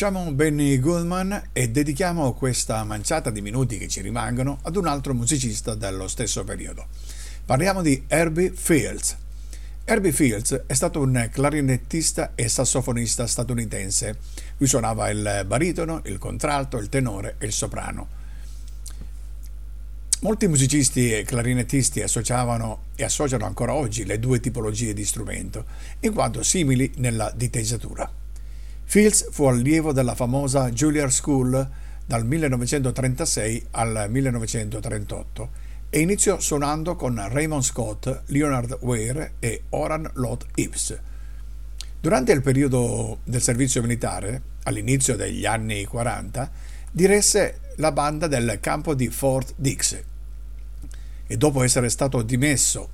Lasciamo 0.00 0.32
Benny 0.32 0.78
Goodman 0.78 1.50
e 1.52 1.68
dedichiamo 1.68 2.32
questa 2.32 2.82
manciata 2.84 3.28
di 3.28 3.42
minuti 3.42 3.76
che 3.76 3.86
ci 3.86 4.00
rimangono 4.00 4.60
ad 4.62 4.76
un 4.76 4.86
altro 4.86 5.12
musicista 5.12 5.74
dello 5.74 6.08
stesso 6.08 6.42
periodo. 6.42 6.86
Parliamo 7.44 7.82
di 7.82 8.04
Herbie 8.08 8.50
Fields. 8.50 9.14
Herbie 9.84 10.12
Fields 10.12 10.62
è 10.66 10.72
stato 10.72 11.02
un 11.02 11.28
clarinettista 11.30 12.32
e 12.34 12.48
sassofonista 12.48 13.26
statunitense. 13.26 14.16
Lui 14.56 14.68
suonava 14.68 15.10
il 15.10 15.44
baritono, 15.46 16.00
il 16.06 16.16
contralto, 16.16 16.78
il 16.78 16.88
tenore 16.88 17.34
e 17.36 17.44
il 17.44 17.52
soprano. 17.52 18.08
Molti 20.20 20.48
musicisti 20.48 21.12
e 21.12 21.24
clarinettisti 21.24 22.00
associavano 22.00 22.84
e 22.96 23.04
associano 23.04 23.44
ancora 23.44 23.74
oggi 23.74 24.06
le 24.06 24.18
due 24.18 24.40
tipologie 24.40 24.94
di 24.94 25.04
strumento, 25.04 25.66
in 26.00 26.14
quanto 26.14 26.42
simili 26.42 26.90
nella 26.96 27.30
diteggiatura. 27.36 28.10
Fields 28.90 29.28
fu 29.30 29.44
allievo 29.44 29.92
della 29.92 30.16
famosa 30.16 30.68
Juilliard 30.68 31.12
School 31.12 31.70
dal 32.04 32.26
1936 32.26 33.66
al 33.70 34.06
1938 34.08 35.50
e 35.90 36.00
iniziò 36.00 36.40
suonando 36.40 36.96
con 36.96 37.24
Raymond 37.28 37.62
Scott, 37.62 38.22
Leonard 38.26 38.78
Ware 38.80 39.34
e 39.38 39.62
Oran 39.68 40.10
Lot 40.14 40.44
Ives. 40.56 40.98
Durante 42.00 42.32
il 42.32 42.42
periodo 42.42 43.20
del 43.22 43.40
servizio 43.40 43.80
militare, 43.80 44.42
all'inizio 44.64 45.14
degli 45.14 45.46
anni 45.46 45.84
40, 45.84 46.50
diresse 46.90 47.60
la 47.76 47.92
banda 47.92 48.26
del 48.26 48.58
campo 48.60 48.96
di 48.96 49.06
Fort 49.06 49.54
Dix. 49.54 50.02
e 51.28 51.36
dopo 51.36 51.62
essere 51.62 51.90
stato 51.90 52.22
dimesso 52.22 52.90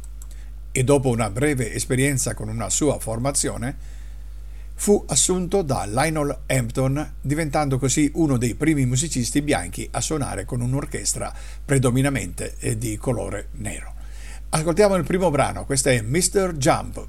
e 0.73 0.85
dopo 0.85 1.09
una 1.09 1.31
breve 1.31 1.73
esperienza 1.73 2.35
con 2.35 2.49
una 2.49 2.69
sua 2.69 2.99
formazione, 2.99 3.96
fu 4.79 5.03
assunto 5.09 5.63
da 5.63 5.85
Lionel 5.85 6.43
Hampton, 6.47 7.15
diventando 7.21 7.79
così 7.79 8.11
uno 8.15 8.37
dei 8.37 8.55
primi 8.55 8.87
musicisti 8.87 9.43
bianchi 9.43 9.89
a 9.91 10.01
suonare 10.01 10.45
con 10.45 10.61
un'orchestra 10.61 11.35
predominamente 11.65 12.55
di 12.77 12.97
colore 12.99 13.49
nero. 13.53 13.95
Ascoltiamo 14.51 14.95
il 14.95 15.05
primo 15.05 15.31
brano, 15.31 15.65
questo 15.65 15.89
è 15.89 16.01
Mr. 16.03 16.53
Jump. 16.57 17.07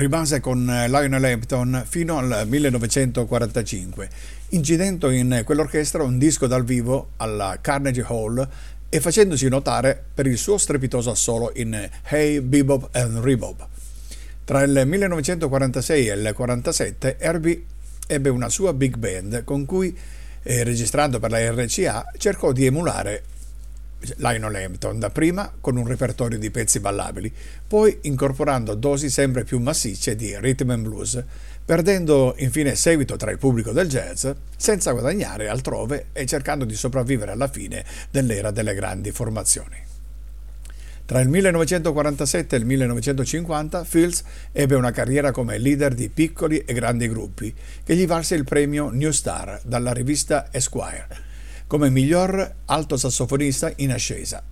Rimase 0.00 0.40
con 0.40 0.64
Lionel 0.64 1.22
Hampton 1.22 1.84
fino 1.86 2.16
al 2.16 2.44
1945, 2.48 4.08
incidendo 4.50 5.10
in 5.10 5.42
quell'orchestra 5.44 6.02
un 6.02 6.16
disco 6.16 6.46
dal 6.46 6.64
vivo 6.64 7.10
alla 7.18 7.58
Carnegie 7.60 8.06
Hall 8.08 8.48
e 8.88 8.98
facendosi 8.98 9.46
notare 9.48 10.02
per 10.14 10.26
il 10.26 10.38
suo 10.38 10.56
strepitoso 10.56 11.10
assolo 11.10 11.52
in 11.56 11.88
Hey 12.08 12.40
Bebop 12.40 12.88
and 12.92 13.18
Rebop. 13.18 13.68
Tra 14.44 14.62
il 14.62 14.86
1946 14.86 15.98
e 15.98 16.12
il 16.12 16.18
1947 16.18 17.16
Herbie 17.18 17.64
ebbe 18.06 18.30
una 18.30 18.48
sua 18.48 18.72
big 18.72 18.96
band 18.96 19.44
con 19.44 19.66
cui, 19.66 19.94
eh, 20.42 20.64
registrando 20.64 21.20
per 21.20 21.30
la 21.30 21.50
RCA, 21.50 22.10
cercò 22.16 22.52
di 22.52 22.64
emulare 22.64 23.24
Lionel 24.16 24.54
Hampton, 24.54 24.98
dapprima 24.98 25.52
con 25.60 25.76
un 25.76 25.86
repertorio 25.86 26.38
di 26.38 26.50
pezzi 26.50 26.80
ballabili, 26.80 27.32
poi 27.66 27.98
incorporando 28.02 28.74
dosi 28.74 29.10
sempre 29.10 29.44
più 29.44 29.58
massicce 29.58 30.16
di 30.16 30.36
rhythm 30.38 30.70
and 30.70 30.82
blues, 30.82 31.22
perdendo 31.64 32.34
infine 32.38 32.74
seguito 32.74 33.16
tra 33.16 33.30
il 33.30 33.38
pubblico 33.38 33.72
del 33.72 33.88
jazz, 33.88 34.28
senza 34.56 34.92
guadagnare 34.92 35.48
altrove 35.48 36.06
e 36.12 36.24
cercando 36.26 36.64
di 36.64 36.74
sopravvivere 36.74 37.32
alla 37.32 37.48
fine 37.48 37.84
dell'era 38.10 38.50
delle 38.50 38.74
grandi 38.74 39.10
formazioni. 39.12 39.88
Tra 41.04 41.20
il 41.20 41.28
1947 41.28 42.54
e 42.54 42.58
il 42.60 42.66
1950 42.66 43.84
Fields 43.84 44.22
ebbe 44.52 44.76
una 44.76 44.92
carriera 44.92 45.32
come 45.32 45.58
leader 45.58 45.92
di 45.92 46.08
piccoli 46.08 46.58
e 46.58 46.72
grandi 46.72 47.08
gruppi, 47.08 47.52
che 47.82 47.96
gli 47.96 48.06
valse 48.06 48.36
il 48.36 48.44
premio 48.44 48.90
New 48.90 49.10
Star 49.10 49.60
dalla 49.64 49.92
rivista 49.92 50.48
Esquire 50.52 51.28
come 51.70 51.88
miglior 51.88 52.52
alto 52.64 52.96
sassofonista 52.96 53.72
in 53.76 53.92
ascesa. 53.92 54.42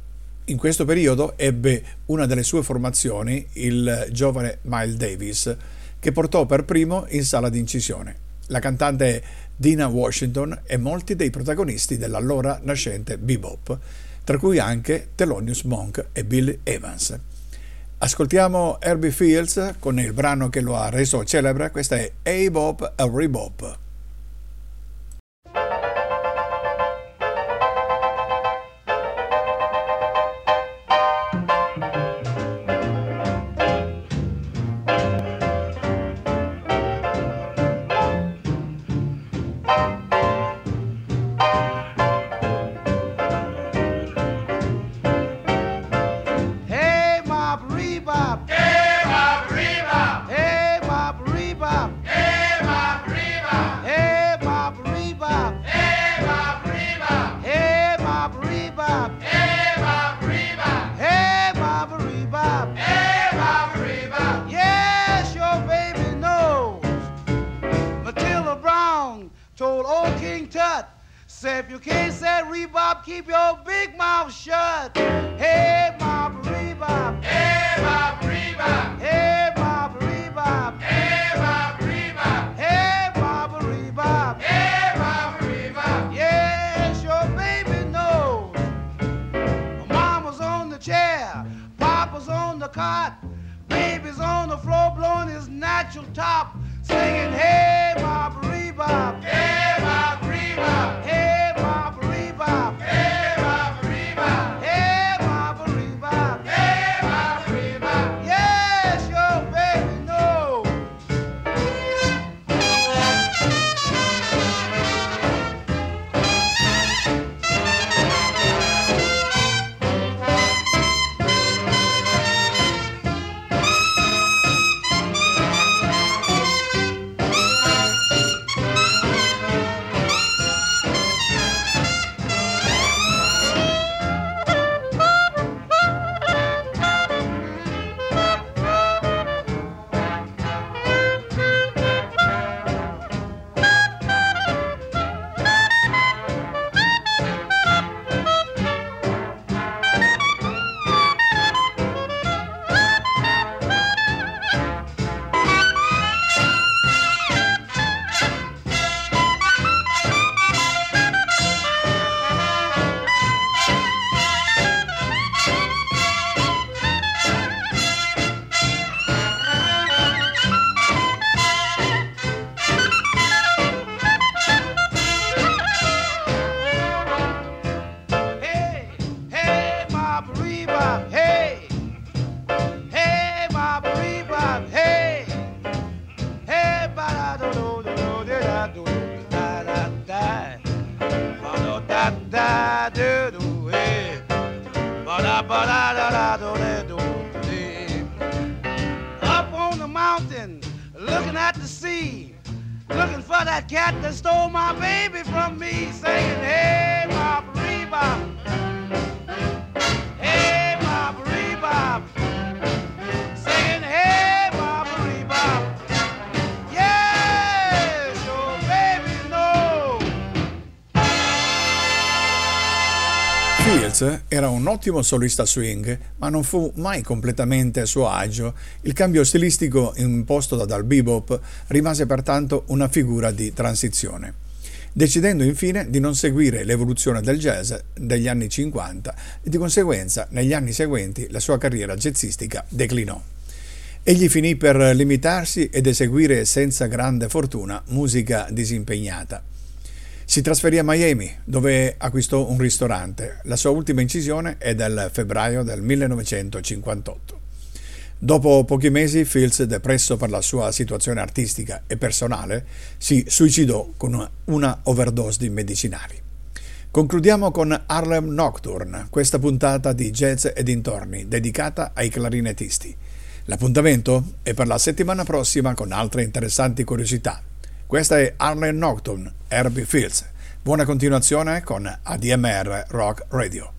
In 0.45 0.57
questo 0.57 0.85
periodo 0.85 1.37
ebbe 1.37 1.83
una 2.07 2.27
delle 2.27 2.45
sue 2.45 2.63
formazioni 2.63 3.45
il 3.55 4.07
giovane 4.13 4.59
Miles 4.63 4.95
Davis, 4.95 5.57
che 5.99 6.13
portò 6.13 6.47
per 6.47 6.65
primo 6.65 7.07
in 7.09 7.25
sala 7.25 7.49
d'incisione 7.49 8.15
la 8.47 8.61
cantante 8.61 9.21
Dina 9.57 9.89
Washington 9.89 10.61
e 10.65 10.77
molti 10.77 11.17
dei 11.17 11.31
protagonisti 11.31 11.97
dell'allora 11.97 12.61
nascente 12.63 13.19
bebop, 13.19 13.77
tra 14.23 14.39
cui 14.39 14.61
anche 14.61 15.09
Thelonious 15.17 15.63
Monk 15.63 16.11
e 16.13 16.25
Bill 16.25 16.61
Evans. 16.63 17.19
Ascoltiamo 17.99 18.81
Herbie 18.81 19.11
Fields 19.11 19.75
con 19.81 19.99
il 19.99 20.13
brano 20.13 20.51
che 20.51 20.61
lo 20.61 20.77
ha 20.77 20.89
reso 20.89 21.25
celebre, 21.25 21.73
questa 21.73 21.97
è 21.97 22.13
A-Bop 22.23 22.93
a 22.95 23.11
Rebop. 23.13 23.87
Ottimo 224.79 225.03
solista 225.03 225.45
swing, 225.45 225.99
ma 226.19 226.29
non 226.29 226.45
fu 226.45 226.71
mai 226.77 227.03
completamente 227.03 227.81
a 227.81 227.85
suo 227.85 228.09
agio. 228.09 228.55
Il 228.83 228.93
cambio 228.93 229.25
stilistico 229.25 229.93
imposto 229.97 230.55
da 230.55 230.67
dal 230.67 230.85
bebop 230.85 231.41
rimase 231.67 232.07
pertanto 232.07 232.63
una 232.69 232.87
figura 232.87 233.33
di 233.33 233.53
transizione. 233.53 234.47
Decidendo 234.93 235.43
infine 235.43 235.91
di 235.91 235.99
non 235.99 236.15
seguire 236.15 236.63
l'evoluzione 236.63 237.21
del 237.21 237.41
jazz 237.41 237.75
degli 237.93 238.29
anni 238.29 238.49
50 238.49 239.15
e 239.43 239.51
di 239.51 239.57
conseguenza 239.57 240.29
negli 240.31 240.53
anni 240.53 240.73
seguenti 240.73 241.27
la 241.31 241.41
sua 241.41 241.59
carriera 241.59 241.97
jazzistica 241.97 242.65
declinò. 242.69 243.21
Egli 244.05 244.29
finì 244.29 244.55
per 244.55 244.77
limitarsi 244.95 245.69
ed 245.73 245.89
eseguire 245.89 246.45
senza 246.45 246.87
grande 246.87 247.29
fortuna 247.29 247.83
musica 247.89 248.47
disimpegnata. 248.49 249.43
Si 250.31 250.43
trasferì 250.43 250.77
a 250.77 250.85
Miami, 250.85 251.35
dove 251.43 251.95
acquistò 251.97 252.47
un 252.47 252.59
ristorante. 252.59 253.39
La 253.45 253.57
sua 253.57 253.71
ultima 253.71 254.03
incisione 254.03 254.59
è 254.59 254.75
del 254.75 255.09
febbraio 255.11 255.63
del 255.63 255.81
1958. 255.81 257.41
Dopo 258.19 258.63
pochi 258.65 258.91
mesi, 258.91 259.25
Fields, 259.25 259.63
depresso 259.63 260.19
per 260.19 260.29
la 260.29 260.43
sua 260.43 260.71
situazione 260.71 261.21
artistica 261.21 261.85
e 261.87 261.97
personale, 261.97 262.67
si 262.99 263.25
suicidò 263.27 263.95
con 263.97 264.29
una 264.45 264.81
overdose 264.83 265.39
di 265.39 265.49
medicinali. 265.49 266.21
Concludiamo 266.91 267.51
con 267.51 267.85
Harlem 267.87 268.29
Nocturne, 268.29 269.07
questa 269.09 269.39
puntata 269.39 269.95
di 269.95 270.11
Jazz 270.11 270.47
e 270.55 270.63
dintorni, 270.63 271.27
dedicata 271.27 271.93
ai 271.95 272.11
clarinettisti. 272.11 272.95
L'appuntamento 273.47 274.33
è 274.43 274.53
per 274.53 274.67
la 274.67 274.77
settimana 274.77 275.25
prossima 275.25 275.73
con 275.73 275.91
altre 275.91 276.23
interessanti 276.23 276.85
curiosità. 276.85 277.48
Questa 277.89 278.19
è 278.19 278.35
Harlem 278.37 278.77
Nocturne, 278.77 279.33
Herbie 279.49 279.87
Fields. 279.87 280.23
Buona 280.61 280.85
continuazione 280.85 281.63
con 281.63 281.87
ADMR 281.87 282.85
Rock 282.89 283.25
Radio. 283.31 283.73